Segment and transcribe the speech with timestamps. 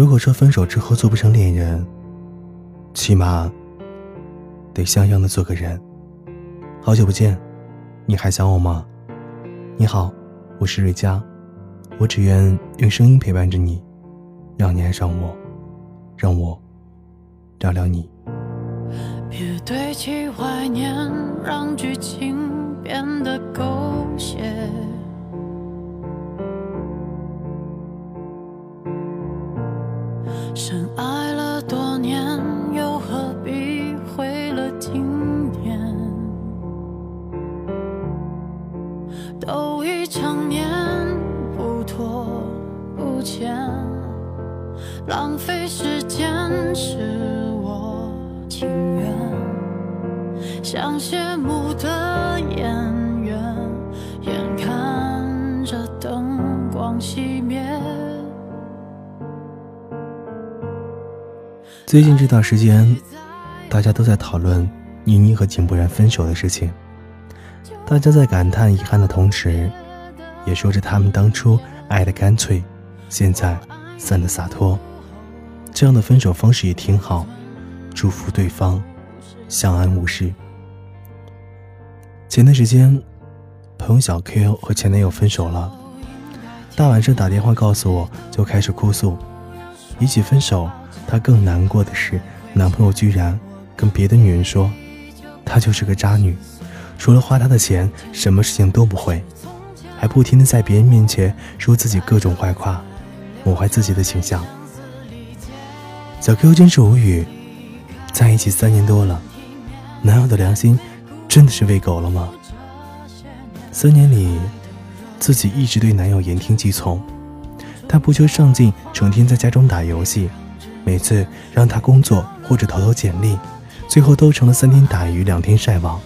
[0.00, 1.86] 如果说分手之后做不成恋人，
[2.94, 3.52] 起码
[4.72, 5.78] 得像样的做个人。
[6.80, 7.38] 好久不见，
[8.06, 8.82] 你还想我吗？
[9.76, 10.10] 你好，
[10.58, 11.22] 我是瑞佳，
[11.98, 13.84] 我只愿用声音陪伴着你，
[14.56, 15.36] 让你爱上我，
[16.16, 16.58] 让我
[17.58, 18.08] 聊聊你。
[19.28, 20.96] 别堆砌怀念，
[21.44, 22.38] 让剧情
[22.82, 23.62] 变得狗
[24.16, 24.38] 血。
[30.54, 32.38] 深爱了多年，
[32.72, 35.78] 又何必毁了经典？
[39.40, 40.68] 都已成年，
[41.56, 42.26] 不拖
[42.96, 43.56] 不欠，
[45.06, 46.28] 浪费时间
[46.74, 46.96] 是
[47.62, 48.10] 我
[48.48, 49.14] 情愿。
[50.62, 51.88] 像谢幕的
[61.90, 62.96] 最近这段时间，
[63.68, 64.64] 大家都在讨论
[65.02, 66.72] 倪妮和井柏然分手的事情。
[67.84, 69.68] 大家在感叹遗憾的同时，
[70.46, 72.62] 也说着他们当初爱的干脆，
[73.08, 73.58] 现在
[73.98, 74.78] 散的洒脱。
[75.74, 77.26] 这样的分手方式也挺好，
[77.92, 78.80] 祝福对方
[79.48, 80.32] 相安无事。
[82.28, 83.02] 前段时间，
[83.76, 85.76] 朋友小 Q 和前男友分手了，
[86.76, 89.18] 大晚上打电话告诉我，就开始哭诉。
[89.98, 90.70] 比起分手，
[91.10, 92.20] 她更难过的是，
[92.52, 93.36] 男朋友居然
[93.74, 94.70] 跟别的女人说，
[95.44, 96.36] 她就是个渣女。
[96.96, 99.24] 除了花他的钱，什么事情都不会，
[99.98, 102.80] 还不停的在别人面前说自己各种坏话，
[103.42, 104.44] 抹坏自己的形象。
[106.20, 107.26] 小 Q 真是无语，
[108.12, 109.20] 在一起三年多了，
[110.02, 110.78] 男友的良心
[111.26, 112.28] 真的是喂狗了吗？
[113.72, 114.38] 三年里，
[115.18, 117.02] 自己一直对男友言听计从，
[117.88, 120.28] 他不求上进，成天在家中打游戏，
[120.84, 123.38] 每次让他工作或者投投简历，
[123.88, 126.00] 最后都成了三天打鱼两天晒网。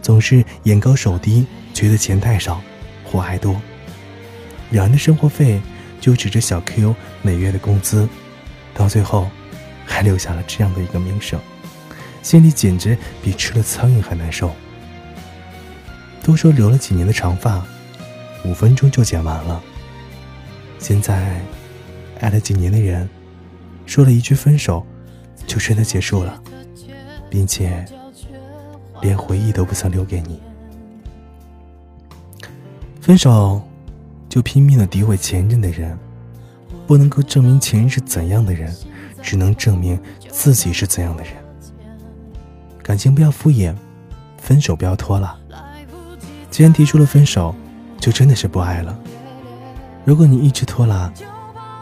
[0.00, 2.60] 总是眼高手低，觉得钱太少，
[3.04, 3.60] 活还多。
[4.70, 5.60] 两人的生活费
[6.00, 8.08] 就指着小 Q 每月的工资，
[8.74, 9.28] 到最后
[9.84, 11.38] 还留下了这样的一个名声，
[12.22, 14.54] 心里简直比吃了苍蝇还难受。
[16.22, 17.62] 都说留了几年的长发，
[18.44, 19.62] 五分钟就剪完了。
[20.78, 21.40] 现在，
[22.20, 23.08] 爱了几年的人，
[23.88, 24.86] 说了一句分手，
[25.46, 26.40] 就真的结束了，
[27.28, 27.84] 并且。
[29.00, 30.42] 连回忆都不曾留给你，
[33.00, 33.62] 分手
[34.28, 35.96] 就拼命的诋毁前任的人，
[36.84, 38.74] 不能够证明前任是怎样的人，
[39.22, 39.96] 只能证明
[40.28, 41.32] 自己是怎样的人。
[42.82, 43.72] 感情不要敷衍，
[44.36, 45.32] 分手不要拖拉。
[46.50, 47.54] 既然提出了分手，
[48.00, 48.98] 就真的是不爱了。
[50.04, 51.08] 如果你一直拖拉，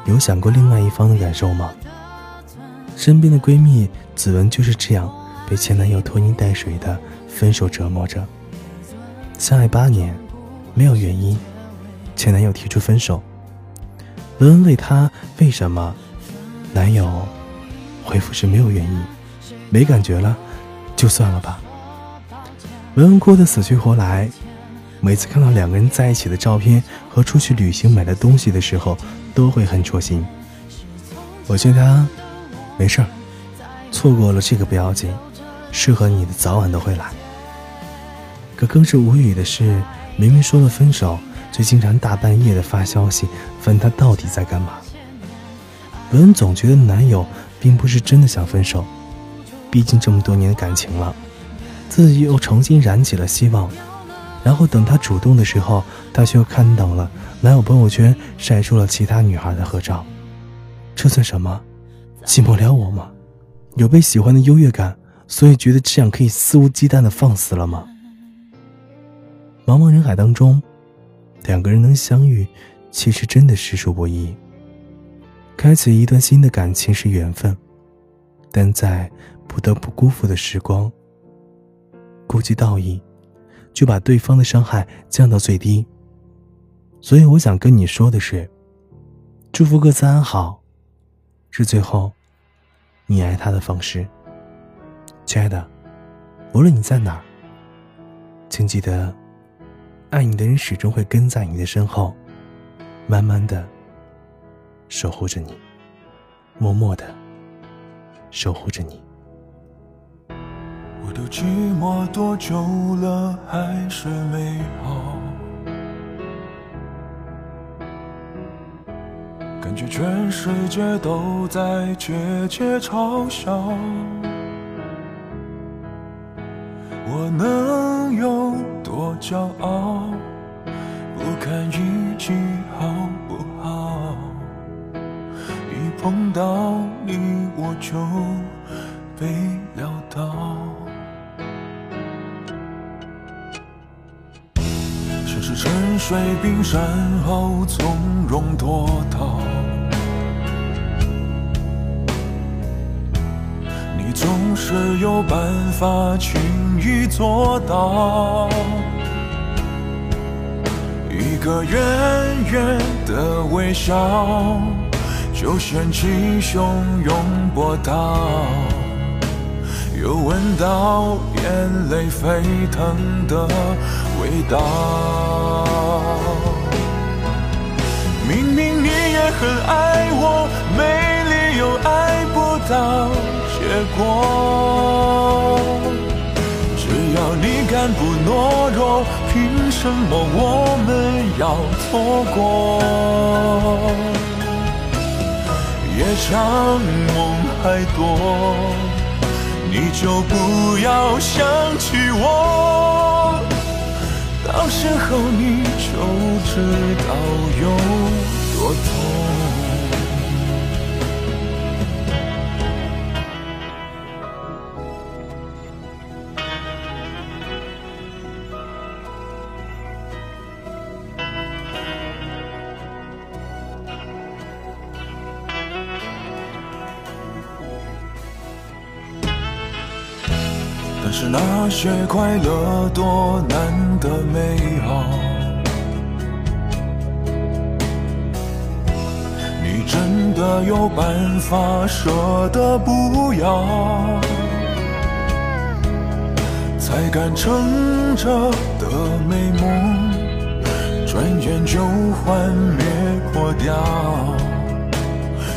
[0.05, 1.73] 有想过另外一方的感受吗？
[2.97, 5.13] 身边的闺蜜子文就是这样。
[5.49, 6.99] 被前男友拖泥带水的
[7.29, 8.27] 分手折磨着，
[9.39, 10.13] 相爱八年，
[10.75, 11.39] 没有原因，
[12.17, 13.23] 前男友提出分手。
[14.39, 15.09] 文文问他
[15.39, 15.95] 为什么，
[16.75, 17.25] 男友
[18.03, 19.05] 回复是没有原因，
[19.71, 20.37] 没感觉了，
[20.97, 21.61] 就算了吧。
[22.97, 24.29] 文文哭得死去活来，
[25.01, 28.99] 每次看到两个人在一起的照片和出去旅行买的东西的时候，
[29.33, 30.27] 都会很戳心。
[31.47, 32.05] 我劝他
[32.77, 33.07] 没事儿，
[33.91, 35.11] 错过了这个不要紧。
[35.73, 37.11] 适合你的早晚都会来。
[38.57, 39.83] 可更是无语的是，
[40.17, 41.19] 明明说了分手，
[41.53, 43.27] 却经常大半夜的发消息，
[43.67, 44.75] 问他到底在干嘛。
[46.13, 47.27] 文总觉得男友
[47.61, 48.85] 并不是真的想分手，
[49.71, 51.15] 毕竟这么多年的感情了，
[51.91, 53.69] 自己又重新燃起了希望。
[54.43, 55.85] 然后等他主动的时候，
[56.15, 57.11] 他却又看到了
[57.41, 60.07] 男友朋友圈晒出了其他女孩的合照。
[60.95, 61.61] 这算什么？
[62.27, 63.11] 寂寞了我吗？
[63.77, 64.99] 有被喜欢的优越感？
[65.29, 67.89] 所以觉得这样可以肆无忌惮的放肆了吗？
[69.65, 70.61] 茫茫人海当中，
[71.45, 72.47] 两个人能相遇，
[72.91, 74.35] 其实真的实属不易。
[75.57, 77.57] 开启一段新的感情是缘分，
[78.51, 79.11] 但在
[79.47, 80.91] 不得不辜负的时光，
[82.27, 83.01] 顾及道义，
[83.73, 85.87] 就把对方的伤害降到最低。
[87.01, 88.51] 所以我想跟你说的是，
[89.53, 90.61] 祝福各自安好，
[91.59, 92.13] 是最后
[93.07, 94.07] 你爱他的方式。
[95.25, 95.67] 亲爱的，
[96.53, 97.23] 无论你在哪儿，
[98.51, 99.11] 请记得，
[100.11, 102.15] 爱你的人始终会跟在你的身后，
[103.07, 103.67] 慢慢的
[104.91, 105.59] 守护着你，
[106.59, 107.07] 默默的
[108.31, 109.03] 守护着你。
[110.29, 111.43] 我都寂
[111.81, 112.61] 寞多久
[112.97, 115.17] 了，还是没好？
[119.77, 122.15] 感觉全世界都在窃
[122.49, 123.55] 窃嘲笑，
[127.07, 130.05] 我能有多骄傲？
[131.15, 132.33] 不看运气
[132.79, 132.87] 好
[133.29, 134.17] 不好，
[135.71, 137.99] 一碰到你我就
[139.21, 139.27] 被
[139.75, 140.66] 撂倒。
[145.99, 146.81] 水冰山
[147.27, 147.97] 后从
[148.29, 149.41] 容脱逃，
[153.97, 156.41] 你总是有办法轻
[156.79, 158.49] 易做到。
[161.11, 161.81] 一个远
[162.53, 164.61] 远的微笑，
[165.33, 166.07] 就掀起
[166.41, 166.61] 汹
[167.05, 167.17] 涌
[167.55, 168.21] 波涛，
[170.03, 173.49] 又闻到眼泪沸腾的
[174.21, 174.57] 味道。
[178.29, 180.81] 明明你也很爱我，没
[181.31, 182.37] 理由爱不
[182.69, 183.09] 到
[183.55, 183.59] 结
[183.97, 183.99] 果。
[186.77, 186.83] 只
[187.15, 188.29] 要你敢不懦
[188.75, 189.03] 弱，
[189.33, 189.35] 凭
[189.71, 190.89] 什么我们
[191.39, 191.91] 要错
[192.35, 192.37] 过？
[195.97, 196.31] 夜长
[197.15, 197.17] 梦
[197.63, 197.65] 还
[197.97, 198.05] 多，
[199.69, 201.45] 你就不要想
[201.79, 203.41] 起我，
[204.47, 205.93] 到时候你就
[206.47, 206.63] 知
[207.07, 207.15] 道
[207.61, 207.65] 有
[208.55, 209.26] 多痛。
[231.19, 233.59] 是那些快乐多难
[233.99, 235.03] 得美好，
[239.63, 242.11] 你真的有办法舍
[242.53, 244.21] 得不要？
[246.79, 248.87] 才敢撑着的
[249.27, 250.13] 美梦，
[251.07, 251.81] 转眼就
[252.13, 252.85] 幻灭
[253.33, 253.75] 破掉。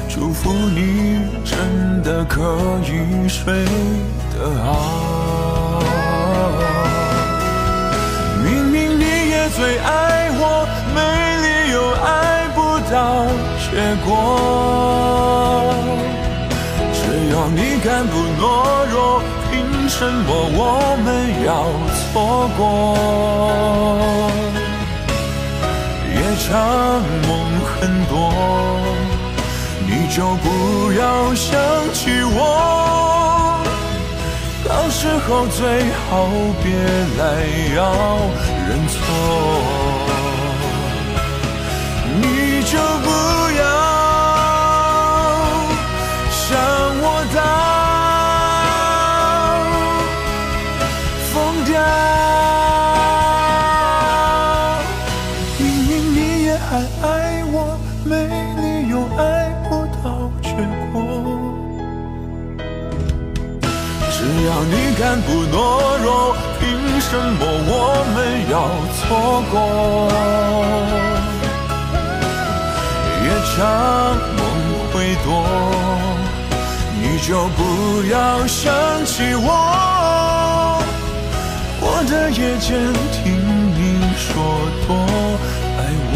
[0.07, 3.65] 祝福你真的可以睡
[4.33, 5.08] 得好。
[9.55, 10.41] 最爱我，
[10.93, 10.97] 没
[11.41, 12.57] 理由爱不
[12.91, 13.25] 到
[13.59, 13.71] 结
[14.05, 14.07] 果。
[16.93, 16.97] 只
[17.31, 18.41] 要你敢不懦
[18.91, 19.53] 弱，凭
[19.89, 20.61] 什么我
[21.03, 21.07] 们
[21.45, 21.49] 要
[21.97, 22.59] 错过？
[26.13, 26.17] 夜
[26.47, 26.49] 长
[27.27, 27.29] 梦
[27.65, 28.13] 很多，
[29.85, 30.45] 你就不
[30.93, 31.01] 要
[31.33, 31.47] 想
[31.93, 32.37] 起我。
[34.67, 35.59] 到时候最
[36.07, 36.07] 好
[36.63, 36.65] 别
[37.17, 37.21] 来
[37.75, 37.79] 要
[38.69, 39.88] 认错，
[64.19, 65.55] 只要你敢不懦
[66.03, 66.67] 弱，凭
[66.99, 67.71] 什么我
[68.13, 68.17] 们
[68.51, 68.53] 要
[68.97, 68.99] 错
[69.49, 69.55] 过？
[73.23, 73.57] 夜长
[74.35, 74.39] 梦
[74.91, 75.27] 会多，
[76.99, 77.59] 你就不
[78.11, 78.13] 要
[78.45, 78.59] 想
[79.05, 79.47] 起我。
[81.79, 82.67] 我的夜间
[83.13, 83.23] 听
[83.73, 83.79] 你
[84.17, 84.27] 说
[84.85, 84.89] 多
[85.77, 85.79] 爱
[86.11, 86.13] 我